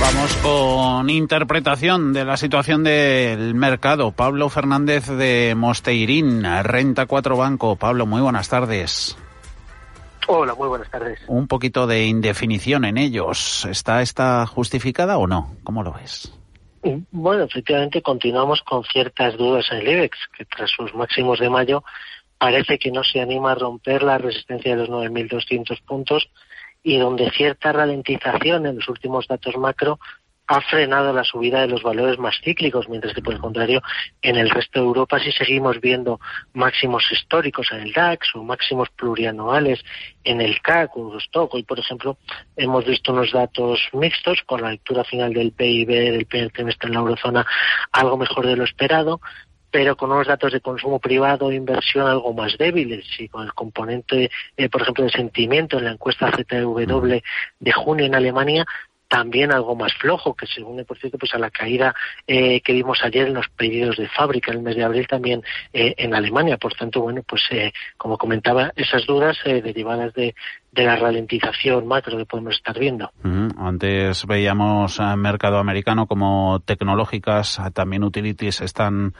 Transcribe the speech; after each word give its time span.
Vamos 0.00 0.36
con 0.36 1.10
interpretación 1.10 2.12
de 2.12 2.24
la 2.24 2.36
situación 2.36 2.84
del 2.84 3.54
mercado. 3.54 4.12
Pablo 4.12 4.48
Fernández 4.48 5.08
de 5.08 5.54
Mosteirín, 5.56 6.44
Renta 6.62 7.06
4 7.06 7.36
Banco. 7.36 7.76
Pablo, 7.76 8.06
muy 8.06 8.20
buenas 8.20 8.48
tardes. 8.48 9.16
Hola, 10.28 10.54
muy 10.54 10.68
buenas 10.68 10.90
tardes. 10.90 11.20
Un 11.28 11.48
poquito 11.48 11.86
de 11.86 12.06
indefinición 12.06 12.84
en 12.84 12.98
ellos. 12.98 13.64
¿Está 13.64 14.02
esta 14.02 14.46
justificada 14.46 15.18
o 15.18 15.26
no? 15.26 15.56
¿Cómo 15.64 15.82
lo 15.82 15.92
ves? 15.92 16.32
Bueno, 17.10 17.44
efectivamente 17.44 18.02
continuamos 18.02 18.60
con 18.62 18.84
ciertas 18.84 19.36
dudas 19.36 19.66
en 19.72 19.78
el 19.78 19.88
IBEX, 19.88 20.18
que 20.36 20.44
tras 20.44 20.70
sus 20.70 20.94
máximos 20.94 21.40
de 21.40 21.50
mayo 21.50 21.82
parece 22.38 22.78
que 22.78 22.90
no 22.90 23.02
se 23.02 23.20
anima 23.20 23.52
a 23.52 23.54
romper 23.54 24.02
la 24.02 24.18
resistencia 24.18 24.76
de 24.76 24.86
los 24.86 24.90
9.200 24.90 25.80
puntos 25.82 26.28
y 26.86 26.98
donde 26.98 27.32
cierta 27.32 27.72
ralentización 27.72 28.64
en 28.64 28.76
los 28.76 28.88
últimos 28.88 29.26
datos 29.26 29.56
macro 29.56 29.98
ha 30.46 30.60
frenado 30.60 31.12
la 31.12 31.24
subida 31.24 31.62
de 31.62 31.66
los 31.66 31.82
valores 31.82 32.16
más 32.16 32.36
cíclicos, 32.44 32.88
mientras 32.88 33.12
que 33.12 33.22
por 33.22 33.34
el 33.34 33.40
contrario 33.40 33.82
en 34.22 34.36
el 34.36 34.48
resto 34.48 34.78
de 34.78 34.86
Europa 34.86 35.18
sí 35.18 35.32
seguimos 35.32 35.80
viendo 35.80 36.20
máximos 36.52 37.10
históricos 37.10 37.72
en 37.72 37.80
el 37.80 37.92
DAX 37.92 38.36
o 38.36 38.44
máximos 38.44 38.88
plurianuales 38.90 39.82
en 40.22 40.40
el 40.40 40.62
CAC 40.62 40.96
o 40.96 41.00
Eurostock. 41.00 41.54
Hoy, 41.54 41.64
por 41.64 41.80
ejemplo, 41.80 42.18
hemos 42.56 42.84
visto 42.84 43.12
unos 43.12 43.32
datos 43.32 43.80
mixtos 43.92 44.42
con 44.46 44.62
la 44.62 44.70
lectura 44.70 45.02
final 45.02 45.32
del 45.34 45.50
PIB 45.50 45.88
del 45.88 46.26
primer 46.26 46.52
trimestre 46.52 46.86
en 46.86 46.94
la 46.94 47.00
eurozona 47.00 47.44
algo 47.90 48.16
mejor 48.16 48.46
de 48.46 48.54
lo 48.54 48.62
esperado, 48.62 49.20
pero 49.70 49.96
con 49.96 50.12
unos 50.12 50.26
datos 50.26 50.52
de 50.52 50.60
consumo 50.60 50.98
privado 50.98 51.50
e 51.50 51.54
inversión 51.56 52.06
algo 52.06 52.32
más 52.32 52.56
débiles 52.58 53.04
y 53.18 53.28
con 53.28 53.44
el 53.44 53.54
componente, 53.54 54.30
eh, 54.56 54.68
por 54.68 54.82
ejemplo, 54.82 55.04
de 55.04 55.10
sentimiento 55.10 55.78
en 55.78 55.84
la 55.84 55.92
encuesta 55.92 56.30
ZW 56.30 57.20
de 57.60 57.72
junio 57.72 58.06
en 58.06 58.14
Alemania 58.14 58.64
también 59.08 59.52
algo 59.52 59.76
más 59.76 59.92
flojo, 59.94 60.34
que 60.34 60.46
se 60.46 60.60
une, 60.64 60.84
por 60.84 60.98
cierto, 60.98 61.16
pues 61.16 61.32
a 61.32 61.38
la 61.38 61.50
caída 61.50 61.94
eh, 62.26 62.60
que 62.60 62.72
vimos 62.72 62.98
ayer 63.04 63.28
en 63.28 63.34
los 63.34 63.48
pedidos 63.50 63.96
de 63.96 64.08
fábrica 64.08 64.50
en 64.50 64.58
el 64.58 64.64
mes 64.64 64.74
de 64.74 64.82
abril 64.82 65.06
también 65.06 65.44
eh, 65.72 65.94
en 65.96 66.12
Alemania. 66.12 66.56
Por 66.56 66.74
tanto, 66.74 67.02
bueno, 67.02 67.22
pues 67.22 67.42
como 67.96 68.18
comentaba, 68.18 68.72
esas 68.74 69.06
dudas 69.06 69.38
derivadas 69.44 70.12
de, 70.14 70.34
de 70.72 70.84
la 70.84 70.96
ralentización 70.96 71.86
macro 71.86 72.18
que 72.18 72.26
podemos 72.26 72.56
estar 72.56 72.76
viendo. 72.76 73.12
Antes 73.56 74.26
veíamos 74.26 74.98
mercado 75.16 75.58
americano 75.58 76.08
como 76.08 76.60
tecnológicas, 76.64 77.60
también 77.74 78.02
utilities 78.02 78.60
están 78.60 79.14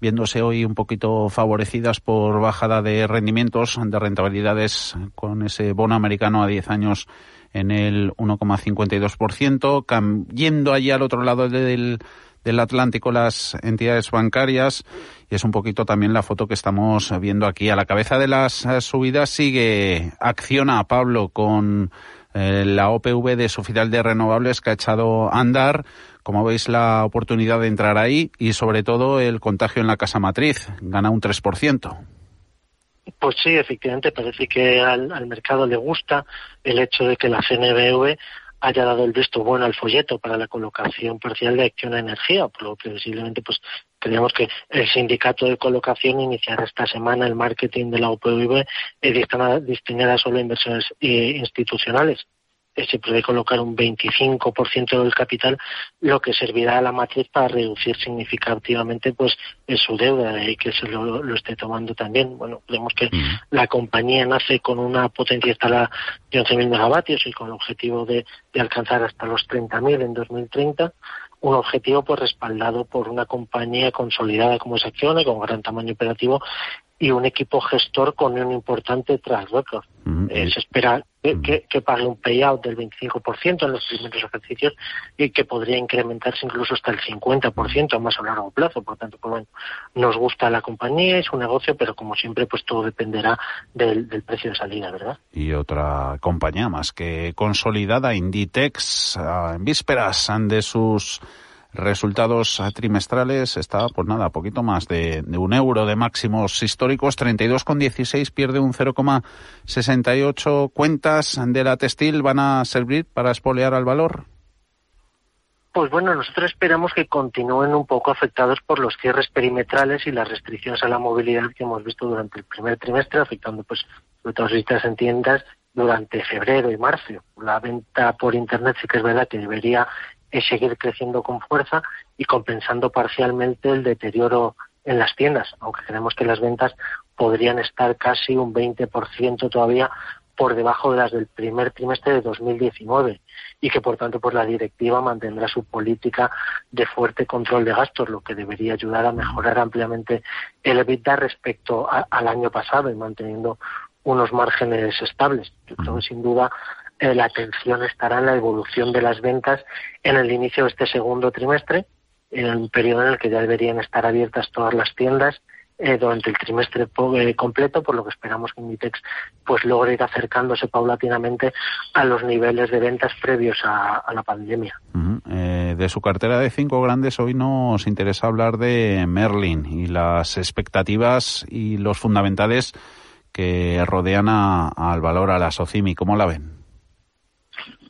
viéndose 0.00 0.42
hoy 0.42 0.64
un 0.64 0.74
poquito 0.74 1.28
favorecidas 1.28 2.00
por 2.00 2.40
bajada 2.40 2.82
de 2.82 3.06
rendimientos, 3.06 3.78
de 3.82 3.98
rentabilidades 3.98 4.96
con 5.14 5.44
ese 5.44 5.72
bono 5.72 5.94
americano 5.94 6.42
a 6.42 6.46
10 6.46 6.70
años 6.70 7.06
en 7.52 7.70
el 7.70 8.12
1,52%, 8.12 10.26
yendo 10.34 10.72
allí 10.72 10.90
al 10.90 11.02
otro 11.02 11.22
lado 11.22 11.48
del, 11.48 11.98
del 12.44 12.60
Atlántico 12.60 13.12
las 13.12 13.56
entidades 13.62 14.10
bancarias 14.10 14.84
y 15.30 15.34
es 15.34 15.44
un 15.44 15.50
poquito 15.50 15.84
también 15.84 16.12
la 16.12 16.22
foto 16.22 16.46
que 16.46 16.54
estamos 16.54 17.12
viendo 17.20 17.46
aquí. 17.46 17.70
A 17.70 17.76
la 17.76 17.86
cabeza 17.86 18.18
de 18.18 18.28
las 18.28 18.66
subidas 18.80 19.30
sigue 19.30 20.12
Acciona 20.20 20.84
Pablo 20.84 21.28
con 21.28 21.90
eh, 22.34 22.64
la 22.66 22.90
OPV 22.90 23.36
de 23.36 23.48
su 23.48 23.64
final 23.64 23.90
de 23.90 24.02
renovables 24.02 24.60
que 24.60 24.70
ha 24.70 24.74
echado 24.74 25.32
a 25.32 25.40
andar 25.40 25.84
¿Cómo 26.28 26.44
veis 26.44 26.68
la 26.68 27.06
oportunidad 27.06 27.58
de 27.58 27.68
entrar 27.68 27.96
ahí 27.96 28.30
y 28.38 28.52
sobre 28.52 28.82
todo 28.82 29.18
el 29.18 29.40
contagio 29.40 29.80
en 29.80 29.86
la 29.86 29.96
casa 29.96 30.18
matriz? 30.18 30.68
Gana 30.82 31.08
un 31.08 31.22
3%. 31.22 32.06
Pues 33.18 33.36
sí, 33.42 33.56
efectivamente, 33.56 34.12
parece 34.12 34.46
que 34.46 34.78
al, 34.78 35.26
mercado 35.26 35.66
le 35.66 35.76
gusta 35.76 36.26
el 36.62 36.80
hecho 36.80 37.04
de 37.04 37.16
que 37.16 37.30
la 37.30 37.40
CNBV 37.40 38.18
haya 38.60 38.84
dado 38.84 39.06
el 39.06 39.12
visto 39.12 39.42
bueno 39.42 39.64
al 39.64 39.74
folleto 39.74 40.18
para 40.18 40.36
la 40.36 40.48
colocación 40.48 41.18
parcial 41.18 41.56
de 41.56 41.64
acción 41.64 41.94
a 41.94 42.00
energía, 42.00 42.46
por 42.48 42.62
lo 42.62 42.76
que 42.76 42.90
visiblemente 42.90 43.40
pues 43.40 43.58
creemos 43.98 44.34
que 44.34 44.50
el 44.68 44.86
sindicato 44.86 45.46
de 45.46 45.56
colocación 45.56 46.20
iniciará 46.20 46.64
esta 46.64 46.86
semana 46.86 47.26
el 47.26 47.36
marketing 47.36 47.90
de 47.90 48.00
la 48.00 48.10
OPV 48.10 48.66
destinada 49.00 50.18
solo 50.18 50.36
a 50.36 50.42
inversiones 50.42 50.92
eh, 51.00 51.38
institucionales 51.38 52.26
se 52.86 52.98
puede 52.98 53.22
colocar 53.22 53.60
un 53.60 53.76
25% 53.76 55.02
del 55.02 55.14
capital, 55.14 55.58
lo 56.00 56.20
que 56.20 56.32
servirá 56.32 56.78
a 56.78 56.82
la 56.82 56.92
matriz 56.92 57.28
para 57.28 57.48
reducir 57.48 57.96
significativamente 57.96 59.12
pues 59.12 59.36
su 59.76 59.96
deuda 59.96 60.42
y 60.42 60.56
que 60.56 60.72
se 60.72 60.86
lo, 60.86 61.34
esté 61.34 61.56
tomando 61.56 61.94
también. 61.94 62.38
Bueno, 62.38 62.62
creemos 62.66 62.92
que 62.94 63.10
la 63.50 63.66
compañía 63.66 64.26
nace 64.26 64.60
con 64.60 64.78
una 64.78 65.08
potencia 65.08 65.50
instalada 65.50 65.90
de 66.30 66.40
11.000 66.40 66.68
megavatios 66.68 67.26
y 67.26 67.32
con 67.32 67.48
el 67.48 67.54
objetivo 67.54 68.04
de, 68.04 68.24
alcanzar 68.58 69.04
hasta 69.04 69.26
los 69.26 69.46
30.000 69.48 70.02
en 70.02 70.14
2030 70.14 70.92
un 71.40 71.54
objetivo 71.54 72.02
pues 72.02 72.18
respaldado 72.18 72.84
por 72.84 73.08
una 73.08 73.24
compañía 73.24 73.92
consolidada 73.92 74.58
como 74.58 74.74
es 74.74 74.84
Acciona, 74.84 75.22
con 75.22 75.38
gran 75.38 75.62
tamaño 75.62 75.92
operativo 75.92 76.40
y 76.98 77.12
un 77.12 77.24
equipo 77.24 77.60
gestor 77.60 78.14
con 78.14 78.38
un 78.38 78.52
importante 78.52 79.18
track 79.18 79.50
record. 79.50 79.84
Eh, 80.30 80.50
se 80.50 80.60
espera 80.60 81.04
que, 81.22 81.64
que, 81.68 81.80
pague 81.82 82.06
un 82.06 82.16
payout 82.16 82.62
del 82.62 82.76
25% 82.76 83.64
en 83.64 83.72
los 83.72 83.84
primeros 83.86 84.22
ejercicios 84.22 84.72
y 85.16 85.30
que 85.30 85.44
podría 85.44 85.76
incrementarse 85.76 86.46
incluso 86.46 86.74
hasta 86.74 86.92
el 86.92 87.00
50% 87.00 87.94
a 87.94 87.98
más 87.98 88.18
o 88.18 88.24
largo 88.24 88.50
plazo. 88.50 88.82
Por 88.82 88.96
tanto, 88.96 89.18
pues 89.18 89.30
bueno, 89.30 89.46
nos 89.94 90.16
gusta 90.16 90.48
la 90.48 90.62
compañía, 90.62 91.18
es 91.18 91.30
un 91.30 91.40
negocio, 91.40 91.76
pero 91.76 91.94
como 91.94 92.14
siempre, 92.14 92.46
pues 92.46 92.64
todo 92.64 92.84
dependerá 92.84 93.38
del, 93.74 94.08
del 94.08 94.22
precio 94.22 94.50
de 94.50 94.56
salida, 94.56 94.90
¿verdad? 94.90 95.18
Y 95.32 95.52
otra 95.52 96.16
compañía 96.20 96.68
más 96.68 96.92
que 96.92 97.32
consolidada, 97.34 98.14
Inditex, 98.14 99.18
ah, 99.18 99.52
en 99.56 99.64
vísperas 99.64 100.30
de 100.48 100.62
sus 100.62 101.20
resultados 101.78 102.60
trimestrales 102.74 103.56
está, 103.56 103.88
pues 103.88 104.06
nada, 104.06 104.30
poquito 104.30 104.62
más 104.62 104.86
de, 104.88 105.24
un 105.26 105.54
euro 105.54 105.86
de 105.86 105.96
máximos 105.96 106.62
históricos, 106.62 107.16
32,16, 107.16 108.32
pierde 108.32 108.58
un 108.58 108.72
0,68. 108.72 110.72
¿Cuentas 110.72 111.40
de 111.46 111.64
la 111.64 111.76
textil 111.76 112.22
van 112.22 112.40
a 112.40 112.64
servir 112.64 113.06
para 113.06 113.30
espolear 113.30 113.74
al 113.74 113.84
valor? 113.84 114.24
Pues 115.72 115.90
bueno, 115.90 116.14
nosotros 116.14 116.50
esperamos 116.50 116.92
que 116.92 117.06
continúen 117.06 117.74
un 117.74 117.86
poco 117.86 118.10
afectados 118.10 118.58
por 118.66 118.80
los 118.80 118.96
cierres 119.00 119.28
perimetrales 119.28 120.06
y 120.06 120.10
las 120.10 120.28
restricciones 120.28 120.82
a 120.82 120.88
la 120.88 120.98
movilidad 120.98 121.50
que 121.54 121.62
hemos 121.62 121.84
visto 121.84 122.06
durante 122.06 122.40
el 122.40 122.44
primer 122.44 122.78
trimestre, 122.78 123.20
afectando 123.20 123.62
pues 123.62 123.86
sobre 124.22 124.34
todo 124.34 124.48
las 124.48 124.84
en 124.84 124.96
tiendas 124.96 125.44
durante 125.72 126.24
febrero 126.24 126.72
y 126.72 126.76
marzo. 126.76 127.22
La 127.40 127.60
venta 127.60 128.14
por 128.14 128.34
Internet 128.34 128.76
sí 128.80 128.88
que 128.88 128.98
es 128.98 129.04
verdad 129.04 129.28
que 129.28 129.38
debería 129.38 129.86
es 130.30 130.46
seguir 130.46 130.76
creciendo 130.76 131.22
con 131.22 131.40
fuerza 131.40 131.82
y 132.16 132.24
compensando 132.24 132.90
parcialmente 132.90 133.70
el 133.70 133.82
deterioro 133.82 134.56
en 134.84 134.98
las 134.98 135.14
tiendas, 135.16 135.54
aunque 135.60 135.82
creemos 135.86 136.14
que 136.14 136.24
las 136.24 136.40
ventas 136.40 136.74
podrían 137.14 137.58
estar 137.58 137.96
casi 137.96 138.36
un 138.36 138.54
20% 138.54 139.50
todavía 139.50 139.90
por 140.38 140.54
debajo 140.54 140.92
de 140.92 140.98
las 140.98 141.10
del 141.10 141.26
primer 141.26 141.72
trimestre 141.72 142.14
de 142.14 142.20
2019 142.22 143.20
y 143.60 143.70
que 143.70 143.80
por 143.80 143.96
tanto 143.96 144.20
pues 144.20 144.34
la 144.34 144.46
directiva 144.46 145.00
mantendrá 145.00 145.48
su 145.48 145.64
política 145.64 146.30
de 146.70 146.86
fuerte 146.86 147.26
control 147.26 147.64
de 147.64 147.72
gastos, 147.72 148.08
lo 148.08 148.20
que 148.20 148.36
debería 148.36 148.74
ayudar 148.74 149.04
a 149.04 149.12
mejorar 149.12 149.58
ampliamente 149.58 150.22
el 150.62 150.78
EBITDA 150.78 151.16
respecto 151.16 151.88
al 151.90 152.28
año 152.28 152.50
pasado 152.50 152.88
y 152.88 152.94
manteniendo 152.94 153.58
unos 154.04 154.32
márgenes 154.32 155.02
estables. 155.02 155.52
Yo 155.66 155.74
creo 155.74 155.96
que 155.96 156.02
sin 156.02 156.22
duda 156.22 156.50
eh, 156.98 157.14
la 157.14 157.26
atención 157.26 157.82
estará 157.84 158.18
en 158.18 158.26
la 158.26 158.34
evolución 158.34 158.92
de 158.92 159.02
las 159.02 159.20
ventas 159.20 159.64
en 160.02 160.16
el 160.16 160.32
inicio 160.32 160.64
de 160.64 160.70
este 160.70 160.86
segundo 160.86 161.30
trimestre, 161.30 161.86
en 162.30 162.56
un 162.56 162.68
periodo 162.68 163.02
en 163.02 163.12
el 163.12 163.18
que 163.18 163.30
ya 163.30 163.40
deberían 163.40 163.78
estar 163.78 164.04
abiertas 164.04 164.50
todas 164.50 164.74
las 164.74 164.92
tiendas 164.96 165.40
eh, 165.78 165.96
durante 165.96 166.30
el 166.30 166.36
trimestre 166.36 166.88
eh, 167.14 167.34
completo, 167.36 167.84
por 167.84 167.94
lo 167.94 168.02
que 168.02 168.10
esperamos 168.10 168.52
que 168.52 168.62
Inditex 168.62 169.00
pues 169.46 169.64
logre 169.64 169.94
ir 169.94 170.02
acercándose 170.02 170.66
paulatinamente 170.66 171.52
a 171.94 172.04
los 172.04 172.24
niveles 172.24 172.68
de 172.72 172.80
ventas 172.80 173.12
previos 173.22 173.58
a, 173.62 174.02
la 174.12 174.24
pandemia. 174.24 174.74
de 175.24 175.88
su 175.88 176.00
cartera 176.00 176.40
de 176.40 176.50
cinco 176.50 176.82
grandes, 176.82 177.20
hoy 177.20 177.32
nos 177.32 177.86
interesa 177.86 178.26
hablar 178.26 178.58
de 178.58 179.04
Merlin 179.06 179.66
y 179.66 179.86
las 179.86 180.36
expectativas 180.36 181.46
y 181.48 181.76
los 181.76 181.96
fundamentales 181.96 182.72
que 183.30 183.84
rodean 183.86 184.28
al 184.28 185.00
valor 185.00 185.30
a 185.30 185.38
la 185.38 185.52
Socimi. 185.52 185.94
¿Cómo 185.94 186.16
la 186.16 186.26
ven? 186.26 186.57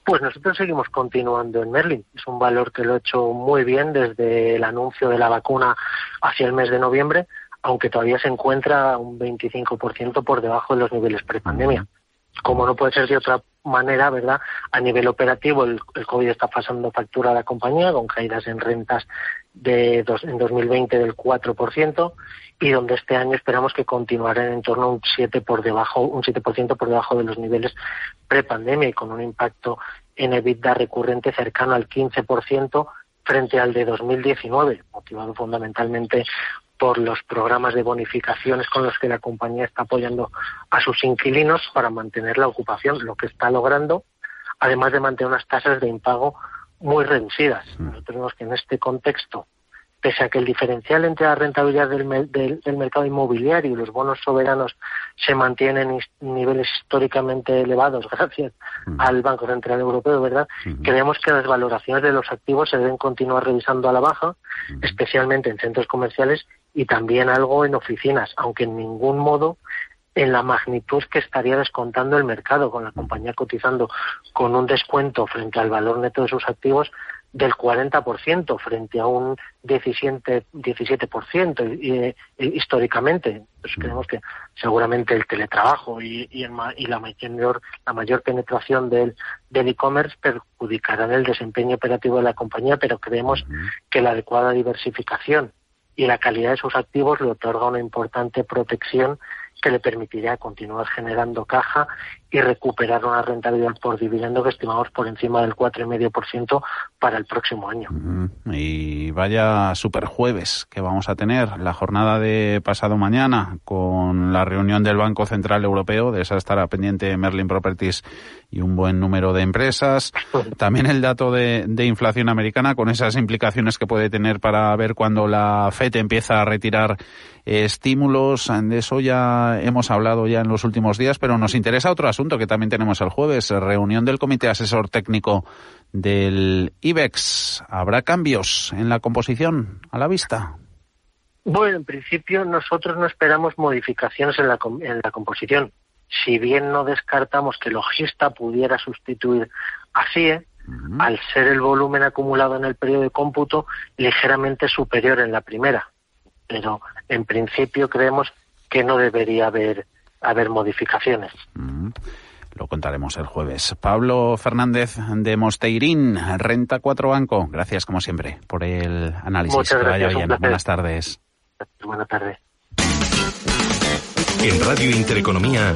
Pues 0.08 0.22
nosotros 0.22 0.56
seguimos 0.56 0.88
continuando 0.88 1.62
en 1.62 1.70
Merlin. 1.70 2.02
Es 2.14 2.26
un 2.26 2.38
valor 2.38 2.72
que 2.72 2.82
lo 2.82 2.94
he 2.94 2.98
hecho 2.98 3.30
muy 3.34 3.62
bien 3.62 3.92
desde 3.92 4.56
el 4.56 4.64
anuncio 4.64 5.10
de 5.10 5.18
la 5.18 5.28
vacuna 5.28 5.76
hacia 6.22 6.46
el 6.46 6.54
mes 6.54 6.70
de 6.70 6.78
noviembre, 6.78 7.26
aunque 7.60 7.90
todavía 7.90 8.18
se 8.18 8.28
encuentra 8.28 8.96
un 8.96 9.18
25% 9.18 10.24
por 10.24 10.40
debajo 10.40 10.74
de 10.74 10.80
los 10.80 10.92
niveles 10.92 11.22
prepandemia. 11.24 11.86
Como 12.42 12.64
no 12.64 12.74
puede 12.74 12.92
ser 12.92 13.06
de 13.06 13.18
otra 13.18 13.42
manera, 13.68 14.10
¿verdad? 14.10 14.40
A 14.72 14.80
nivel 14.80 15.06
operativo, 15.06 15.64
el, 15.64 15.80
COVID 16.06 16.28
está 16.28 16.48
pasando 16.48 16.90
factura 16.90 17.30
a 17.30 17.34
la 17.34 17.44
compañía 17.44 17.92
con 17.92 18.06
caídas 18.06 18.46
en 18.46 18.58
rentas 18.58 19.06
de 19.54 20.02
dos, 20.02 20.24
en 20.24 20.38
2020 20.38 20.98
del 20.98 21.16
4% 21.16 22.12
y 22.60 22.70
donde 22.70 22.94
este 22.94 23.16
año 23.16 23.34
esperamos 23.34 23.72
que 23.72 23.84
continuará 23.84 24.52
en 24.52 24.62
torno 24.62 24.84
a 24.84 24.90
un 24.90 25.00
7 25.14 25.40
por 25.42 25.62
debajo, 25.62 26.00
un 26.00 26.22
7% 26.22 26.76
por 26.76 26.88
debajo 26.88 27.16
de 27.16 27.24
los 27.24 27.38
niveles 27.38 27.74
prepandemia 28.26 28.88
y 28.88 28.92
con 28.92 29.12
un 29.12 29.22
impacto 29.22 29.78
en 30.16 30.32
EBITDA 30.32 30.74
recurrente 30.74 31.32
cercano 31.32 31.74
al 31.74 31.88
15% 31.88 32.88
frente 33.24 33.60
al 33.60 33.72
de 33.72 33.84
2019, 33.84 34.84
motivado 34.92 35.34
fundamentalmente 35.34 36.24
por 36.78 36.98
los 36.98 37.22
programas 37.24 37.74
de 37.74 37.82
bonificaciones 37.82 38.68
con 38.68 38.84
los 38.84 38.98
que 38.98 39.08
la 39.08 39.18
compañía 39.18 39.64
está 39.64 39.82
apoyando 39.82 40.30
a 40.70 40.80
sus 40.80 41.02
inquilinos 41.04 41.70
para 41.74 41.90
mantener 41.90 42.38
la 42.38 42.48
ocupación, 42.48 43.04
lo 43.04 43.14
que 43.16 43.26
está 43.26 43.50
logrando, 43.50 44.04
además 44.60 44.92
de 44.92 45.00
mantener 45.00 45.32
unas 45.32 45.46
tasas 45.46 45.80
de 45.80 45.88
impago 45.88 46.36
muy 46.80 47.04
reducidas. 47.04 47.66
Mm. 47.78 47.86
Nosotros 47.86 48.16
vemos 48.16 48.34
que 48.34 48.44
en 48.44 48.52
este 48.52 48.78
contexto 48.78 49.46
pese 50.00 50.24
a 50.24 50.28
que 50.28 50.38
el 50.38 50.44
diferencial 50.44 51.04
entre 51.04 51.26
la 51.26 51.34
rentabilidad 51.34 51.88
del, 51.88 52.04
mercado 52.76 53.04
inmobiliario 53.04 53.72
y 53.72 53.76
los 53.76 53.90
bonos 53.90 54.20
soberanos 54.24 54.76
se 55.16 55.34
mantienen 55.34 55.90
en 55.90 56.34
niveles 56.34 56.68
históricamente 56.80 57.60
elevados 57.62 58.06
gracias 58.10 58.52
al 58.98 59.22
Banco 59.22 59.46
Central 59.46 59.80
Europeo, 59.80 60.20
¿verdad? 60.20 60.46
Creemos 60.82 61.18
que 61.18 61.32
las 61.32 61.46
valoraciones 61.46 62.02
de 62.02 62.12
los 62.12 62.30
activos 62.30 62.70
se 62.70 62.78
deben 62.78 62.96
continuar 62.96 63.44
revisando 63.44 63.88
a 63.88 63.92
la 63.92 64.00
baja, 64.00 64.36
especialmente 64.82 65.50
en 65.50 65.58
centros 65.58 65.86
comerciales 65.86 66.46
y 66.74 66.84
también 66.84 67.28
algo 67.28 67.64
en 67.64 67.74
oficinas, 67.74 68.32
aunque 68.36 68.64
en 68.64 68.76
ningún 68.76 69.18
modo 69.18 69.58
en 70.14 70.32
la 70.32 70.42
magnitud 70.42 71.04
que 71.10 71.20
estaría 71.20 71.56
descontando 71.56 72.16
el 72.18 72.24
mercado, 72.24 72.70
con 72.70 72.84
la 72.84 72.92
compañía 72.92 73.34
cotizando 73.34 73.88
con 74.32 74.56
un 74.56 74.66
descuento 74.66 75.26
frente 75.26 75.60
al 75.60 75.70
valor 75.70 75.98
neto 75.98 76.22
de 76.22 76.28
sus 76.28 76.48
activos 76.48 76.90
del 77.32 77.52
40% 77.52 78.58
frente 78.58 78.98
a 78.98 79.06
un 79.06 79.36
17%, 79.62 80.44
17% 80.52 81.78
eh, 81.82 82.14
históricamente. 82.38 83.44
Entonces 83.56 83.78
mm. 83.78 83.80
creemos 83.80 84.06
que 84.06 84.20
seguramente 84.60 85.14
el 85.14 85.26
teletrabajo 85.26 86.00
y, 86.00 86.26
y, 86.30 86.46
la, 86.86 86.98
mayor, 86.98 87.60
la 87.86 87.92
mayor 87.92 88.22
penetración 88.22 88.88
del 88.88 89.14
e-commerce 89.52 90.16
perjudicarán 90.20 91.12
el 91.12 91.22
desempeño 91.22 91.76
operativo 91.76 92.16
de 92.16 92.24
la 92.24 92.34
compañía, 92.34 92.76
pero 92.76 92.98
creemos 92.98 93.44
que 93.90 94.00
la 94.00 94.10
adecuada 94.10 94.52
diversificación 94.52 95.52
y 95.98 96.06
la 96.06 96.18
calidad 96.18 96.52
de 96.52 96.56
sus 96.56 96.76
activos 96.76 97.20
le 97.20 97.32
otorga 97.32 97.66
una 97.66 97.80
importante 97.80 98.44
protección 98.44 99.18
que 99.60 99.72
le 99.72 99.80
permitiría 99.80 100.36
continuar 100.36 100.86
generando 100.86 101.44
caja 101.44 101.88
y 102.30 102.40
recuperar 102.40 103.04
una 103.04 103.22
rentabilidad 103.22 103.74
por 103.80 103.98
dividendo 103.98 104.42
que 104.42 104.50
estimamos 104.50 104.90
por 104.90 105.08
encima 105.08 105.40
del 105.40 105.54
4,5% 105.54 106.62
para 106.98 107.16
el 107.16 107.24
próximo 107.24 107.70
año. 107.70 107.88
Y 108.44 109.10
vaya 109.12 109.74
super 109.74 110.04
jueves 110.04 110.66
que 110.70 110.80
vamos 110.80 111.08
a 111.08 111.16
tener, 111.16 111.58
la 111.58 111.72
jornada 111.72 112.18
de 112.18 112.60
pasado 112.62 112.98
mañana 112.98 113.58
con 113.64 114.32
la 114.32 114.44
reunión 114.44 114.82
del 114.82 114.98
Banco 114.98 115.24
Central 115.24 115.64
Europeo, 115.64 116.12
de 116.12 116.22
esa 116.22 116.36
estará 116.36 116.66
pendiente 116.66 117.16
Merlin 117.16 117.48
Properties 117.48 118.04
y 118.50 118.60
un 118.60 118.76
buen 118.76 119.00
número 119.00 119.32
de 119.32 119.42
empresas. 119.42 120.12
También 120.58 120.86
el 120.86 121.00
dato 121.00 121.32
de, 121.32 121.64
de 121.66 121.86
inflación 121.86 122.28
americana 122.28 122.74
con 122.74 122.90
esas 122.90 123.16
implicaciones 123.16 123.78
que 123.78 123.86
puede 123.86 124.10
tener 124.10 124.40
para 124.40 124.74
ver 124.76 124.94
cuando 124.94 125.26
la 125.26 125.70
FED 125.72 125.96
empieza 125.96 126.42
a 126.42 126.44
retirar 126.44 126.98
estímulos. 127.48 128.50
De 128.62 128.78
eso 128.78 129.00
ya 129.00 129.60
hemos 129.62 129.90
hablado 129.90 130.26
ya 130.26 130.40
en 130.40 130.48
los 130.48 130.64
últimos 130.64 130.98
días, 130.98 131.18
pero 131.18 131.38
nos 131.38 131.54
interesa 131.54 131.90
otro 131.90 132.08
asunto 132.18 132.36
que 132.36 132.48
también 132.48 132.68
tenemos 132.68 133.00
el 133.00 133.10
jueves, 133.10 133.48
reunión 133.50 134.04
del 134.04 134.18
Comité 134.18 134.48
Asesor 134.48 134.88
Técnico 134.88 135.44
del 135.92 136.72
IBEX. 136.80 137.62
¿Habrá 137.68 138.02
cambios 138.02 138.72
en 138.72 138.88
la 138.88 138.98
composición 138.98 139.80
a 139.92 139.98
la 139.98 140.08
vista? 140.08 140.56
Bueno, 141.44 141.76
en 141.76 141.84
principio 141.84 142.44
nosotros 142.44 142.96
no 142.98 143.06
esperamos 143.06 143.56
modificaciones 143.56 144.36
en 144.40 144.48
la, 144.48 144.58
en 144.80 145.00
la 145.00 145.12
composición. 145.12 145.70
Si 146.24 146.40
bien 146.40 146.72
no 146.72 146.82
descartamos 146.82 147.56
que 147.56 147.70
Logista 147.70 148.30
pudiera 148.30 148.78
sustituir 148.78 149.48
a 149.94 150.04
CIE, 150.12 150.44
al 150.98 151.20
ser 151.32 151.46
el 151.46 151.60
volumen 151.60 152.02
acumulado 152.02 152.56
en 152.56 152.64
el 152.64 152.74
periodo 152.74 153.02
de 153.02 153.10
cómputo 153.10 153.66
ligeramente 153.96 154.66
superior 154.66 155.20
en 155.20 155.30
la 155.30 155.40
primera 155.40 155.88
pero 156.48 156.80
en 157.08 157.24
principio 157.24 157.88
creemos 157.88 158.32
que 158.68 158.82
no 158.82 158.96
debería 158.96 159.46
haber, 159.46 159.86
haber 160.20 160.50
modificaciones. 160.50 161.32
Mm. 161.54 161.90
Lo 162.54 162.66
contaremos 162.66 163.16
el 163.16 163.26
jueves. 163.26 163.76
Pablo 163.80 164.36
Fernández 164.36 164.96
de 164.96 165.36
Mosteirín, 165.36 166.18
Renta 166.38 166.80
4 166.80 167.08
Banco. 167.08 167.46
Gracias, 167.50 167.86
como 167.86 168.00
siempre, 168.00 168.38
por 168.46 168.64
el 168.64 169.14
análisis. 169.22 169.56
Muchas 169.56 169.80
gracias, 169.80 170.14
Buenas 170.40 170.64
tardes. 170.64 171.20
Buenas 171.84 172.08
tardes. 172.08 172.38
En 174.42 174.64
Radio 174.64 174.90
Intereconomía, 174.90 175.74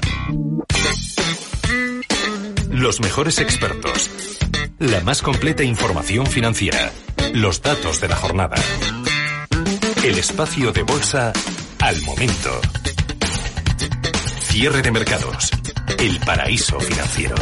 los 2.71 3.01
mejores 3.01 3.41
expertos, 3.41 4.11
la 4.79 5.01
más 5.01 5.21
completa 5.21 5.65
información 5.65 6.27
financiera, 6.27 6.91
los 7.35 7.63
datos 7.63 8.01
de 8.01 8.09
la 8.09 8.17
jornada. 8.17 8.57
El 10.05 10.19
espacio 10.19 10.73
de 10.73 10.83
bolsa 10.83 11.33
al 11.81 12.01
momento. 12.03 12.51
Cierre 14.53 14.83
de 14.83 14.91
mercados. 14.91 15.51
El 15.99 16.21
paraíso 16.21 16.79
financiero. 16.79 17.37